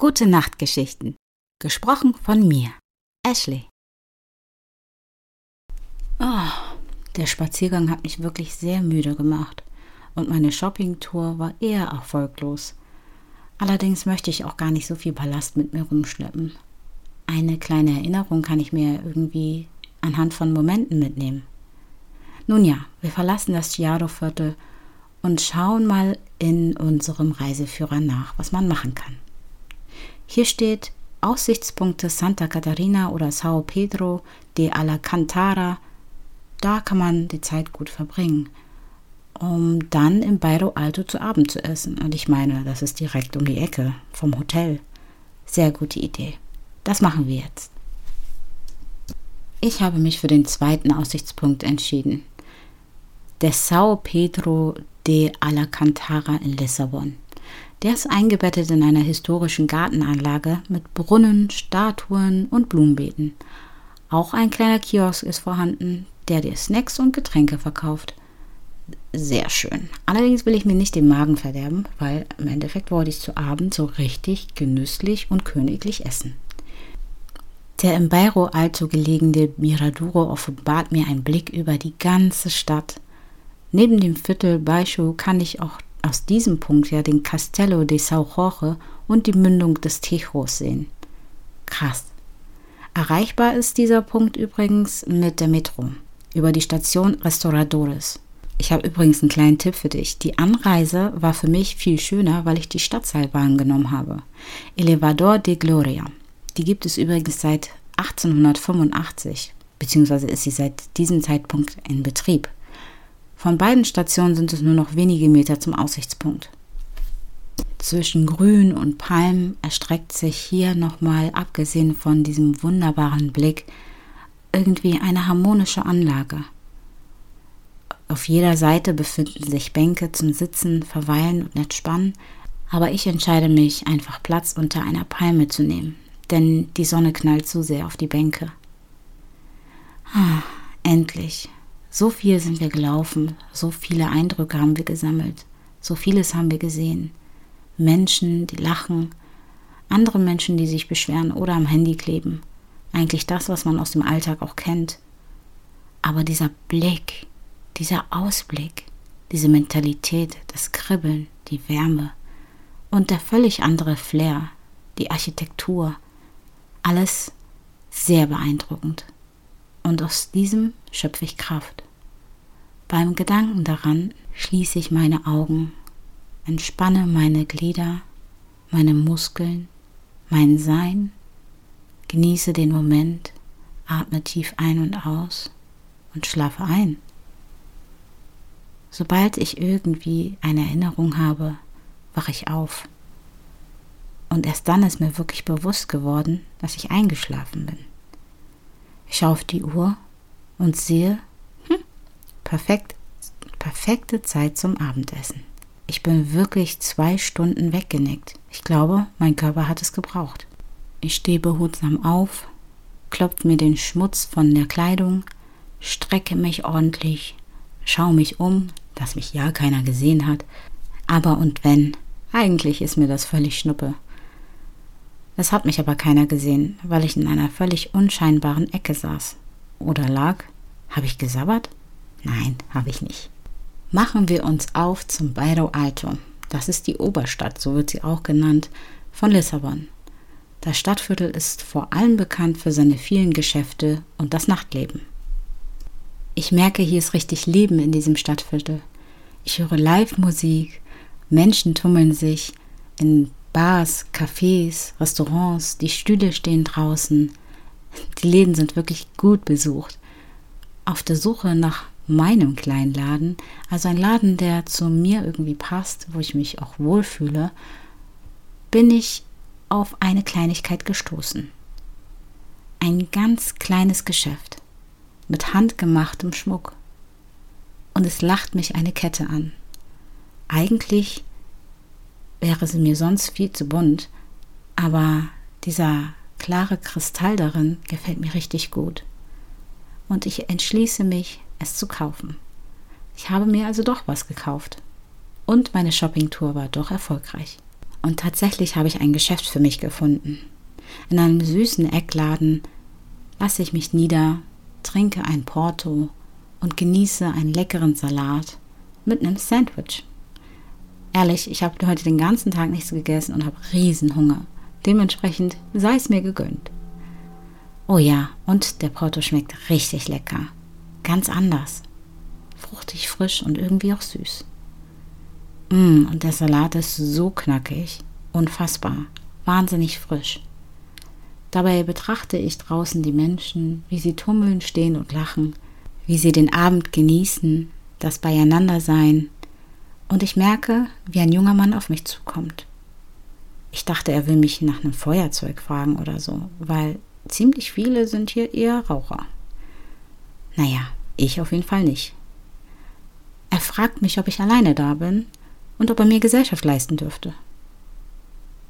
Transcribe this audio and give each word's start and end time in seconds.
Gute 0.00 0.28
Nachtgeschichten. 0.28 1.16
Gesprochen 1.60 2.14
von 2.14 2.46
mir, 2.46 2.70
Ashley. 3.26 3.66
Oh, 6.20 6.48
der 7.16 7.26
Spaziergang 7.26 7.90
hat 7.90 8.04
mich 8.04 8.22
wirklich 8.22 8.54
sehr 8.54 8.80
müde 8.80 9.16
gemacht 9.16 9.64
und 10.14 10.28
meine 10.28 10.52
Shoppingtour 10.52 11.40
war 11.40 11.54
eher 11.58 11.86
erfolglos. 11.86 12.76
Allerdings 13.58 14.06
möchte 14.06 14.30
ich 14.30 14.44
auch 14.44 14.56
gar 14.56 14.70
nicht 14.70 14.86
so 14.86 14.94
viel 14.94 15.12
Ballast 15.12 15.56
mit 15.56 15.72
mir 15.72 15.82
rumschleppen. 15.82 16.52
Eine 17.26 17.58
kleine 17.58 17.98
Erinnerung 17.98 18.42
kann 18.42 18.60
ich 18.60 18.72
mir 18.72 19.02
irgendwie 19.04 19.66
anhand 20.00 20.32
von 20.32 20.52
Momenten 20.52 21.00
mitnehmen. 21.00 21.42
Nun 22.46 22.64
ja, 22.64 22.86
wir 23.00 23.10
verlassen 23.10 23.52
das 23.52 23.74
Chiado-Viertel 23.74 24.54
und 25.22 25.40
schauen 25.40 25.86
mal 25.86 26.16
in 26.38 26.76
unserem 26.76 27.32
Reiseführer 27.32 27.98
nach, 27.98 28.38
was 28.38 28.52
man 28.52 28.68
machen 28.68 28.94
kann. 28.94 29.16
Hier 30.28 30.44
steht 30.44 30.92
Aussichtspunkte 31.20 32.08
Santa 32.08 32.46
Catarina 32.46 33.10
oder 33.10 33.32
Sao 33.32 33.62
Pedro 33.62 34.22
de 34.56 34.70
Alcantara. 34.70 35.78
Da 36.60 36.78
kann 36.78 36.98
man 36.98 37.26
die 37.26 37.40
Zeit 37.40 37.72
gut 37.72 37.90
verbringen 37.90 38.48
um 39.38 39.88
dann 39.90 40.22
im 40.22 40.38
Bairro 40.38 40.72
Alto 40.74 41.04
zu 41.04 41.20
Abend 41.20 41.50
zu 41.50 41.62
essen. 41.62 41.98
Und 41.98 42.14
ich 42.14 42.28
meine, 42.28 42.64
das 42.64 42.82
ist 42.82 43.00
direkt 43.00 43.36
um 43.36 43.44
die 43.44 43.58
Ecke 43.58 43.94
vom 44.12 44.38
Hotel. 44.38 44.80
Sehr 45.46 45.70
gute 45.70 46.00
Idee. 46.00 46.34
Das 46.84 47.00
machen 47.00 47.26
wir 47.26 47.36
jetzt. 47.36 47.70
Ich 49.60 49.80
habe 49.80 49.98
mich 49.98 50.20
für 50.20 50.26
den 50.26 50.44
zweiten 50.44 50.92
Aussichtspunkt 50.92 51.62
entschieden. 51.62 52.24
Der 53.40 53.52
Sao 53.52 53.96
Pedro 53.96 54.74
de 55.06 55.32
Alcantara 55.40 56.36
in 56.36 56.52
Lissabon. 56.52 57.16
Der 57.82 57.94
ist 57.94 58.10
eingebettet 58.10 58.70
in 58.70 58.82
einer 58.82 59.00
historischen 59.00 59.66
Gartenanlage 59.66 60.62
mit 60.68 60.92
Brunnen, 60.94 61.50
Statuen 61.50 62.46
und 62.46 62.68
Blumenbeeten. 62.68 63.34
Auch 64.10 64.34
ein 64.34 64.50
kleiner 64.50 64.78
Kiosk 64.78 65.22
ist 65.22 65.38
vorhanden, 65.38 66.06
der 66.28 66.40
dir 66.40 66.56
Snacks 66.56 66.98
und 66.98 67.12
Getränke 67.12 67.58
verkauft 67.58 68.14
sehr 69.12 69.48
schön. 69.50 69.88
Allerdings 70.06 70.46
will 70.46 70.54
ich 70.54 70.64
mir 70.64 70.74
nicht 70.74 70.94
den 70.94 71.08
Magen 71.08 71.36
verderben, 71.36 71.84
weil 71.98 72.26
im 72.38 72.48
Endeffekt 72.48 72.90
wollte 72.90 73.10
ich 73.10 73.20
zu 73.20 73.36
Abend 73.36 73.74
so 73.74 73.84
richtig 73.84 74.54
genüsslich 74.54 75.30
und 75.30 75.44
königlich 75.44 76.06
essen. 76.06 76.34
Der 77.82 77.94
im 77.96 78.08
Bairro 78.08 78.46
Alto 78.46 78.88
gelegene 78.88 79.50
Miraduro 79.56 80.30
offenbart 80.30 80.90
mir 80.92 81.06
einen 81.06 81.22
Blick 81.22 81.50
über 81.50 81.78
die 81.78 81.94
ganze 81.98 82.50
Stadt. 82.50 83.00
Neben 83.70 84.00
dem 84.00 84.16
Viertel 84.16 84.58
Baixo 84.58 85.14
kann 85.16 85.40
ich 85.40 85.60
auch 85.60 85.78
aus 86.02 86.24
diesem 86.24 86.60
Punkt 86.60 86.90
ja 86.90 87.02
den 87.02 87.22
Castello 87.22 87.84
de 87.84 87.98
São 87.98 88.26
Jorge 88.36 88.76
und 89.06 89.26
die 89.26 89.32
Mündung 89.32 89.80
des 89.80 90.00
Tejos 90.00 90.58
sehen. 90.58 90.86
Krass. 91.66 92.04
Erreichbar 92.94 93.54
ist 93.54 93.78
dieser 93.78 94.02
Punkt 94.02 94.36
übrigens 94.36 95.06
mit 95.06 95.40
der 95.40 95.48
Metro 95.48 95.90
über 96.34 96.52
die 96.52 96.60
Station 96.60 97.14
Restauradores. 97.14 98.20
Ich 98.58 98.72
habe 98.72 98.86
übrigens 98.86 99.22
einen 99.22 99.30
kleinen 99.30 99.58
Tipp 99.58 99.76
für 99.76 99.88
dich. 99.88 100.18
Die 100.18 100.36
Anreise 100.36 101.12
war 101.14 101.32
für 101.32 101.48
mich 101.48 101.76
viel 101.76 101.98
schöner, 102.00 102.44
weil 102.44 102.58
ich 102.58 102.68
die 102.68 102.80
Stadtseilbahn 102.80 103.56
genommen 103.56 103.92
habe. 103.92 104.22
Elevador 104.76 105.38
de 105.38 105.54
Gloria. 105.54 106.04
Die 106.56 106.64
gibt 106.64 106.84
es 106.84 106.98
übrigens 106.98 107.40
seit 107.40 107.70
1885, 107.98 109.54
beziehungsweise 109.78 110.26
ist 110.26 110.42
sie 110.42 110.50
seit 110.50 110.96
diesem 110.96 111.22
Zeitpunkt 111.22 111.76
in 111.88 112.02
Betrieb. 112.02 112.48
Von 113.38 113.56
beiden 113.56 113.84
Stationen 113.84 114.34
sind 114.34 114.52
es 114.52 114.62
nur 114.62 114.74
noch 114.74 114.96
wenige 114.96 115.28
Meter 115.28 115.60
zum 115.60 115.72
Aussichtspunkt. 115.72 116.50
Zwischen 117.78 118.26
Grün 118.26 118.72
und 118.72 118.98
Palmen 118.98 119.56
erstreckt 119.62 120.10
sich 120.10 120.36
hier 120.36 120.74
nochmal, 120.74 121.30
abgesehen 121.34 121.94
von 121.94 122.24
diesem 122.24 122.60
wunderbaren 122.64 123.30
Blick, 123.30 123.66
irgendwie 124.52 124.98
eine 125.00 125.28
harmonische 125.28 125.86
Anlage. 125.86 126.42
Auf 128.08 128.26
jeder 128.26 128.56
Seite 128.56 128.92
befinden 128.92 129.48
sich 129.48 129.72
Bänke 129.72 130.10
zum 130.10 130.32
Sitzen, 130.32 130.82
Verweilen 130.82 131.42
und 131.42 131.54
Entspannen, 131.54 132.14
aber 132.70 132.90
ich 132.90 133.06
entscheide 133.06 133.48
mich, 133.48 133.86
einfach 133.86 134.20
Platz 134.20 134.54
unter 134.58 134.82
einer 134.82 135.04
Palme 135.04 135.46
zu 135.46 135.62
nehmen, 135.62 135.94
denn 136.32 136.74
die 136.76 136.84
Sonne 136.84 137.12
knallt 137.12 137.46
zu 137.46 137.62
sehr 137.62 137.86
auf 137.86 137.96
die 137.96 138.08
Bänke. 138.08 138.50
Ah, 140.12 140.42
endlich. 140.82 141.48
So 141.90 142.10
viel 142.10 142.38
sind 142.38 142.60
wir 142.60 142.68
gelaufen, 142.68 143.36
so 143.52 143.70
viele 143.70 144.08
Eindrücke 144.08 144.60
haben 144.60 144.76
wir 144.76 144.84
gesammelt, 144.84 145.46
so 145.80 145.94
vieles 145.94 146.34
haben 146.34 146.50
wir 146.50 146.58
gesehen. 146.58 147.12
Menschen, 147.78 148.46
die 148.46 148.56
lachen, 148.56 149.14
andere 149.88 150.18
Menschen, 150.18 150.56
die 150.56 150.66
sich 150.66 150.88
beschweren 150.88 151.32
oder 151.32 151.54
am 151.54 151.66
Handy 151.66 151.96
kleben. 151.96 152.42
Eigentlich 152.92 153.26
das, 153.26 153.48
was 153.48 153.64
man 153.64 153.78
aus 153.78 153.92
dem 153.92 154.02
Alltag 154.02 154.42
auch 154.42 154.56
kennt. 154.56 154.98
Aber 156.02 156.24
dieser 156.24 156.50
Blick, 156.68 157.26
dieser 157.76 158.04
Ausblick, 158.10 158.84
diese 159.32 159.48
Mentalität, 159.48 160.36
das 160.48 160.72
Kribbeln, 160.72 161.28
die 161.48 161.60
Wärme 161.68 162.12
und 162.90 163.10
der 163.10 163.20
völlig 163.20 163.62
andere 163.62 163.96
Flair, 163.96 164.50
die 164.98 165.10
Architektur, 165.10 165.96
alles 166.82 167.32
sehr 167.90 168.26
beeindruckend. 168.26 169.04
Und 169.88 170.02
aus 170.02 170.30
diesem 170.32 170.74
schöpfe 170.92 171.24
ich 171.24 171.38
Kraft. 171.38 171.82
Beim 172.88 173.14
Gedanken 173.14 173.64
daran 173.64 174.12
schließe 174.34 174.78
ich 174.78 174.90
meine 174.90 175.26
Augen, 175.26 175.72
entspanne 176.44 177.06
meine 177.06 177.46
Glieder, 177.46 178.02
meine 178.70 178.92
Muskeln, 178.92 179.66
mein 180.28 180.58
Sein, 180.58 181.10
genieße 182.08 182.52
den 182.52 182.70
Moment, 182.70 183.32
atme 183.86 184.22
tief 184.22 184.52
ein 184.58 184.78
und 184.78 185.06
aus 185.06 185.50
und 186.14 186.26
schlafe 186.26 186.64
ein. 186.64 186.98
Sobald 188.90 189.38
ich 189.38 189.56
irgendwie 189.56 190.36
eine 190.42 190.66
Erinnerung 190.66 191.16
habe, 191.16 191.56
wache 192.12 192.30
ich 192.30 192.48
auf. 192.48 192.86
Und 194.28 194.44
erst 194.44 194.68
dann 194.68 194.82
ist 194.82 195.00
mir 195.00 195.16
wirklich 195.16 195.46
bewusst 195.46 195.88
geworden, 195.88 196.42
dass 196.58 196.76
ich 196.76 196.90
eingeschlafen 196.90 197.64
bin. 197.64 197.87
Ich 199.08 199.18
schaue 199.18 199.30
auf 199.30 199.44
die 199.44 199.62
Uhr 199.62 199.96
und 200.58 200.76
sehe, 200.76 201.18
hm, 201.66 201.78
perfekt, 202.44 202.94
perfekte 203.58 204.22
Zeit 204.22 204.58
zum 204.58 204.76
Abendessen. 204.76 205.42
Ich 205.86 206.02
bin 206.02 206.34
wirklich 206.34 206.80
zwei 206.80 207.16
Stunden 207.16 207.72
weggenickt. 207.72 208.34
Ich 208.50 208.62
glaube, 208.62 209.06
mein 209.18 209.36
Körper 209.36 209.68
hat 209.68 209.80
es 209.80 209.92
gebraucht. 209.92 210.46
Ich 211.00 211.14
stehe 211.14 211.40
behutsam 211.40 212.04
auf, 212.04 212.46
klopfe 213.10 213.46
mir 213.46 213.56
den 213.56 213.76
Schmutz 213.76 214.26
von 214.26 214.54
der 214.54 214.66
Kleidung, 214.66 215.24
strecke 215.80 216.36
mich 216.36 216.64
ordentlich, 216.64 217.36
schaue 217.84 218.12
mich 218.12 218.38
um, 218.38 218.68
dass 218.94 219.16
mich 219.16 219.32
ja 219.32 219.50
keiner 219.52 219.82
gesehen 219.82 220.26
hat. 220.26 220.44
Aber 221.06 221.38
und 221.38 221.64
wenn, 221.64 221.96
eigentlich 222.32 222.82
ist 222.82 222.96
mir 222.98 223.08
das 223.08 223.24
völlig 223.24 223.58
schnuppe. 223.58 223.94
Es 225.38 225.52
hat 225.52 225.64
mich 225.64 225.78
aber 225.78 225.94
keiner 225.94 226.26
gesehen, 226.26 226.80
weil 226.82 227.04
ich 227.04 227.16
in 227.16 227.28
einer 227.28 227.48
völlig 227.48 227.94
unscheinbaren 227.94 228.72
Ecke 228.72 228.92
saß. 228.92 229.36
Oder 229.78 230.08
lag? 230.08 230.42
Habe 230.88 231.06
ich 231.06 231.16
gesabbert? 231.16 231.70
Nein, 232.24 232.56
habe 232.70 232.90
ich 232.90 233.02
nicht. 233.02 233.30
Machen 233.92 234.28
wir 234.28 234.42
uns 234.42 234.74
auf 234.74 235.06
zum 235.06 235.34
Bairro 235.34 235.68
Alto. 235.68 236.18
Das 236.48 236.68
ist 236.68 236.88
die 236.88 236.96
Oberstadt, 236.96 237.60
so 237.60 237.76
wird 237.76 237.90
sie 237.90 238.02
auch 238.02 238.24
genannt, 238.24 238.68
von 239.12 239.30
Lissabon. 239.30 239.86
Das 240.60 240.76
Stadtviertel 240.76 241.30
ist 241.30 241.62
vor 241.62 241.92
allem 241.92 242.16
bekannt 242.16 242.58
für 242.58 242.72
seine 242.72 242.98
vielen 242.98 243.32
Geschäfte 243.32 244.02
und 244.16 244.34
das 244.34 244.48
Nachtleben. 244.48 245.02
Ich 246.34 246.50
merke, 246.50 246.82
hier 246.82 246.98
ist 246.98 247.14
richtig 247.14 247.46
Leben 247.46 247.78
in 247.78 247.92
diesem 247.92 248.16
Stadtviertel. 248.16 248.80
Ich 249.44 249.60
höre 249.60 249.76
Live-Musik, 249.76 250.80
Menschen 251.30 251.76
tummeln 251.76 252.12
sich 252.12 252.54
in 252.98 253.30
Bars, 253.58 254.06
Cafés, 254.12 254.92
Restaurants, 255.00 255.78
die 255.78 255.88
Stühle 255.88 256.32
stehen 256.32 256.62
draußen. 256.62 257.32
Die 258.22 258.28
Läden 258.28 258.54
sind 258.54 258.76
wirklich 258.76 259.08
gut 259.16 259.44
besucht. 259.44 259.98
Auf 260.84 261.02
der 261.02 261.16
Suche 261.16 261.56
nach 261.56 261.86
meinem 262.06 262.54
kleinen 262.54 262.94
Laden, 262.94 263.36
also 263.68 263.88
ein 263.88 263.96
Laden, 263.96 264.36
der 264.36 264.64
zu 264.66 264.88
mir 264.88 265.24
irgendwie 265.24 265.56
passt, 265.56 266.06
wo 266.12 266.20
ich 266.20 266.36
mich 266.36 266.62
auch 266.62 266.78
wohlfühle, 266.78 267.50
bin 268.70 268.92
ich 268.92 269.24
auf 269.70 269.96
eine 269.98 270.22
Kleinigkeit 270.22 270.84
gestoßen. 270.84 271.50
Ein 272.78 273.08
ganz 273.10 273.56
kleines 273.56 274.04
Geschäft 274.04 274.58
mit 275.26 275.52
handgemachtem 275.52 276.32
Schmuck. 276.32 276.74
Und 277.92 278.06
es 278.06 278.22
lacht 278.22 278.54
mich 278.54 278.76
eine 278.76 278.92
Kette 278.92 279.28
an. 279.28 279.52
Eigentlich 280.46 281.24
wäre 282.40 282.66
sie 282.66 282.78
mir 282.78 282.96
sonst 282.96 283.30
viel 283.30 283.52
zu 283.52 283.66
bunt, 283.66 284.08
aber 284.76 285.24
dieser 285.64 286.14
klare 286.38 286.76
Kristall 286.76 287.36
darin 287.36 287.78
gefällt 287.88 288.20
mir 288.20 288.34
richtig 288.34 288.70
gut. 288.70 289.04
Und 290.08 290.24
ich 290.24 290.48
entschließe 290.48 291.04
mich, 291.04 291.40
es 291.58 291.76
zu 291.76 291.86
kaufen. 291.86 292.36
Ich 293.16 293.30
habe 293.30 293.46
mir 293.46 293.66
also 293.66 293.82
doch 293.82 294.02
was 294.06 294.28
gekauft. 294.28 294.82
Und 295.44 295.74
meine 295.74 295.92
Shoppingtour 295.92 296.54
war 296.54 296.68
doch 296.68 296.90
erfolgreich. 296.90 297.58
Und 298.02 298.20
tatsächlich 298.20 298.76
habe 298.76 298.88
ich 298.88 299.00
ein 299.00 299.12
Geschäft 299.12 299.46
für 299.46 299.60
mich 299.60 299.80
gefunden. 299.80 300.38
In 301.10 301.18
einem 301.18 301.40
süßen 301.40 301.92
Eckladen 301.92 302.62
lasse 303.38 303.62
ich 303.62 303.72
mich 303.72 303.92
nieder, 303.92 304.38
trinke 304.82 305.24
ein 305.24 305.44
Porto 305.44 306.08
und 306.60 306.76
genieße 306.76 307.26
einen 307.26 307.52
leckeren 307.52 307.94
Salat 307.94 308.58
mit 309.04 309.20
einem 309.20 309.36
Sandwich. 309.36 310.04
Ehrlich, 311.18 311.50
ich 311.50 311.64
habe 311.64 311.84
heute 311.84 312.04
den 312.04 312.16
ganzen 312.16 312.52
Tag 312.52 312.70
nichts 312.70 312.90
gegessen 312.90 313.34
und 313.34 313.44
habe 313.44 313.56
Riesenhunger. 313.72 314.42
Dementsprechend 314.86 315.56
sei 315.74 315.96
es 315.96 316.08
mir 316.08 316.22
gegönnt. 316.22 316.70
Oh 317.88 317.98
ja, 317.98 318.30
und 318.46 318.82
der 318.82 318.90
Porto 318.90 319.20
schmeckt 319.20 319.68
richtig 319.68 320.06
lecker. 320.06 320.46
Ganz 321.02 321.28
anders. 321.28 321.82
Fruchtig, 322.56 323.08
frisch 323.08 323.42
und 323.42 323.58
irgendwie 323.58 323.92
auch 323.92 324.00
süß. 324.00 324.44
Mm, 325.70 326.06
und 326.08 326.22
der 326.22 326.30
Salat 326.30 326.76
ist 326.76 326.94
so 326.94 327.30
knackig. 327.30 327.98
Unfassbar. 328.30 329.06
Wahnsinnig 329.44 329.98
frisch. 329.98 330.40
Dabei 331.50 331.82
betrachte 331.82 332.36
ich 332.36 332.58
draußen 332.58 333.02
die 333.02 333.10
Menschen, 333.10 333.82
wie 333.88 333.98
sie 333.98 334.14
tummeln, 334.14 334.60
stehen 334.60 334.94
und 334.94 335.12
lachen, 335.12 335.54
wie 336.06 336.16
sie 336.16 336.30
den 336.30 336.52
Abend 336.52 336.92
genießen, 336.92 337.70
das 337.98 338.20
Beieinandersein. 338.20 339.30
Und 340.08 340.22
ich 340.22 340.36
merke, 340.36 340.86
wie 341.06 341.20
ein 341.20 341.32
junger 341.32 341.54
Mann 341.54 341.74
auf 341.74 341.90
mich 341.90 342.04
zukommt. 342.04 342.66
Ich 343.70 343.84
dachte, 343.84 344.12
er 344.12 344.26
will 344.26 344.36
mich 344.36 344.62
nach 344.62 344.82
einem 344.82 344.94
Feuerzeug 344.94 345.60
fragen 345.60 345.96
oder 345.96 346.18
so, 346.18 346.48
weil 346.58 346.98
ziemlich 347.28 347.72
viele 347.72 348.08
sind 348.08 348.30
hier 348.30 348.54
eher 348.54 348.86
Raucher. 348.88 349.26
Naja, 350.56 350.80
ich 351.16 351.40
auf 351.40 351.52
jeden 351.52 351.64
Fall 351.64 351.84
nicht. 351.84 352.14
Er 353.50 353.60
fragt 353.60 354.02
mich, 354.02 354.18
ob 354.18 354.28
ich 354.28 354.40
alleine 354.40 354.74
da 354.74 354.94
bin 354.94 355.26
und 355.78 355.90
ob 355.90 356.00
er 356.00 356.06
mir 356.06 356.20
Gesellschaft 356.20 356.64
leisten 356.64 356.96
dürfte. 356.96 357.34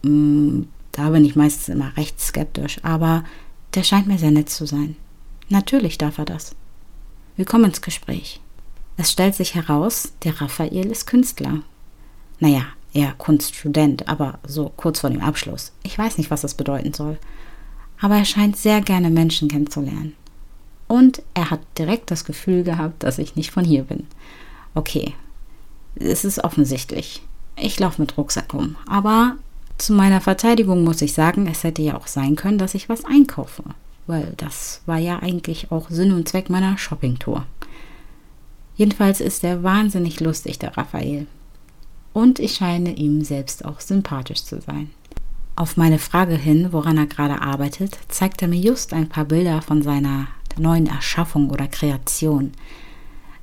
Mm, 0.03 0.63
da 0.93 1.11
bin 1.11 1.25
ich 1.25 1.37
meistens 1.37 1.69
immer 1.69 1.97
recht 1.97 2.21
skeptisch, 2.21 2.79
aber 2.83 3.25
der 3.75 3.85
scheint 3.85 4.07
mir 4.07 4.19
sehr 4.19 4.31
nett 4.31 4.51
zu 4.51 4.67
sein. 4.67 4.97
Natürlich 5.49 5.99
darf 5.99 6.19
er 6.19 6.25
das. 6.25 6.55
Wir 7.37 7.45
kommen 7.45 7.67
ins 7.67 7.81
Gespräch. 7.81 8.41
Es 9.01 9.13
stellt 9.13 9.37
sich 9.37 9.55
heraus, 9.55 10.13
der 10.25 10.41
Raphael 10.41 10.91
ist 10.91 11.07
Künstler. 11.07 11.61
Naja, 12.41 12.63
eher 12.93 13.13
Kunststudent, 13.13 14.09
aber 14.09 14.41
so 14.45 14.73
kurz 14.77 14.99
vor 14.99 15.11
dem 15.11 15.21
Abschluss. 15.21 15.71
Ich 15.85 15.97
weiß 15.97 16.19
nicht, 16.19 16.33
was 16.33 16.41
das 16.41 16.55
bedeuten 16.55 16.93
soll. 16.93 17.17
Aber 18.01 18.17
er 18.17 18.25
scheint 18.25 18.57
sehr 18.57 18.81
gerne 18.81 19.09
Menschen 19.09 19.49
kennenzulernen. 19.49 20.17
Und 20.89 21.23
er 21.33 21.51
hat 21.51 21.61
direkt 21.79 22.11
das 22.11 22.25
Gefühl 22.25 22.65
gehabt, 22.65 23.05
dass 23.05 23.19
ich 23.19 23.37
nicht 23.37 23.53
von 23.53 23.65
hier 23.65 23.85
bin. 23.85 24.09
Okay, 24.75 25.15
es 25.95 26.25
ist 26.25 26.43
offensichtlich. 26.43 27.23
Ich 27.55 27.79
laufe 27.79 28.01
mit 28.01 28.19
Rucksack 28.19 28.53
um. 28.53 28.75
Aber 28.89 29.37
zu 29.79 29.93
meiner 29.93 30.21
Verteidigung 30.21 30.83
muss 30.83 31.03
ich 31.03 31.13
sagen, 31.13 31.47
es 31.47 31.63
hätte 31.63 31.83
ja 31.83 31.97
auch 31.97 32.09
sein 32.09 32.35
können, 32.35 32.59
dass 32.59 32.75
ich 32.75 32.89
was 32.89 33.05
einkaufe. 33.05 33.63
Weil 34.09 34.33
das 34.39 34.81
war 34.87 34.99
ja 34.99 35.21
eigentlich 35.21 35.71
auch 35.71 35.89
Sinn 35.89 36.13
und 36.13 36.29
Zweck 36.29 36.51
meiner 36.51 36.77
Shoppingtour. 36.79 37.47
Jedenfalls 38.79 39.21
ist 39.21 39.43
er 39.43 39.65
wahnsinnig 39.65 40.21
lustig, 40.21 40.61
der 40.61 40.77
Raphael. 40.77 41.27
Und 42.13 42.39
ich 42.39 42.55
scheine 42.55 42.93
ihm 42.95 43.25
selbst 43.25 43.65
auch 43.65 43.81
sympathisch 43.81 44.45
zu 44.45 44.61
sein. 44.61 44.91
Auf 45.57 45.77
meine 45.77 45.99
Frage 45.99 46.37
hin, 46.37 46.69
woran 46.71 46.97
er 46.97 47.07
gerade 47.07 47.43
arbeitet, 47.43 47.99
zeigt 48.07 48.41
er 48.41 48.47
mir 48.47 48.61
just 48.61 48.93
ein 48.93 49.09
paar 49.09 49.25
Bilder 49.25 49.63
von 49.63 49.83
seiner 49.83 50.29
neuen 50.57 50.87
Erschaffung 50.87 51.51
oder 51.51 51.67
Kreation. 51.67 52.53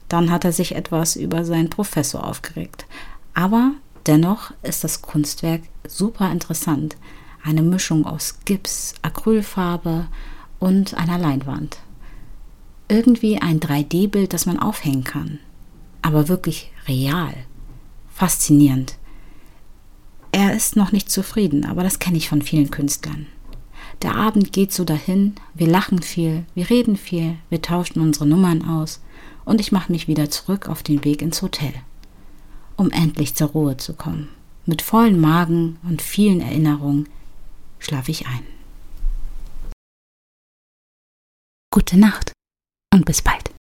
Dann 0.07 0.31
hat 0.31 0.45
er 0.45 0.53
sich 0.53 0.73
etwas 0.73 1.17
über 1.17 1.43
seinen 1.43 1.69
Professor 1.69 2.25
aufgeregt. 2.25 2.85
Aber 3.33 3.71
dennoch 4.07 4.51
ist 4.63 4.85
das 4.85 5.01
Kunstwerk 5.01 5.63
super 5.85 6.31
interessant. 6.31 6.95
Eine 7.43 7.61
Mischung 7.61 8.05
aus 8.05 8.39
Gips, 8.45 8.93
Acrylfarbe 9.01 10.07
und 10.59 10.93
einer 10.93 11.17
Leinwand. 11.17 11.79
Irgendwie 12.87 13.41
ein 13.41 13.59
3D-Bild, 13.59 14.33
das 14.33 14.45
man 14.45 14.59
aufhängen 14.59 15.03
kann. 15.03 15.39
Aber 16.03 16.27
wirklich 16.27 16.71
real. 16.87 17.33
Faszinierend. 18.13 18.97
Er 20.31 20.53
ist 20.53 20.75
noch 20.75 20.91
nicht 20.91 21.09
zufrieden, 21.09 21.65
aber 21.65 21.81
das 21.81 21.97
kenne 21.97 22.17
ich 22.17 22.29
von 22.29 22.41
vielen 22.41 22.69
Künstlern. 22.69 23.25
Der 24.01 24.15
Abend 24.15 24.53
geht 24.53 24.71
so 24.71 24.83
dahin, 24.83 25.35
wir 25.53 25.67
lachen 25.67 26.01
viel, 26.01 26.45
wir 26.53 26.69
reden 26.69 26.97
viel, 26.97 27.37
wir 27.49 27.61
tauschen 27.61 28.01
unsere 28.01 28.27
Nummern 28.27 28.67
aus 28.67 29.01
und 29.45 29.61
ich 29.61 29.71
mache 29.71 29.91
mich 29.91 30.07
wieder 30.07 30.29
zurück 30.29 30.67
auf 30.67 30.83
den 30.83 31.03
Weg 31.05 31.21
ins 31.21 31.41
Hotel, 31.41 31.73
um 32.75 32.91
endlich 32.91 33.35
zur 33.35 33.49
Ruhe 33.49 33.77
zu 33.77 33.93
kommen. 33.93 34.27
Mit 34.65 34.81
vollen 34.81 35.19
Magen 35.19 35.77
und 35.83 36.01
vielen 36.01 36.41
Erinnerungen 36.41 37.07
schlafe 37.79 38.11
ich 38.11 38.27
ein. 38.27 38.43
Gute 41.71 41.97
Nacht 41.97 42.34
und 42.95 43.05
bis 43.05 43.21
bald. 43.21 43.44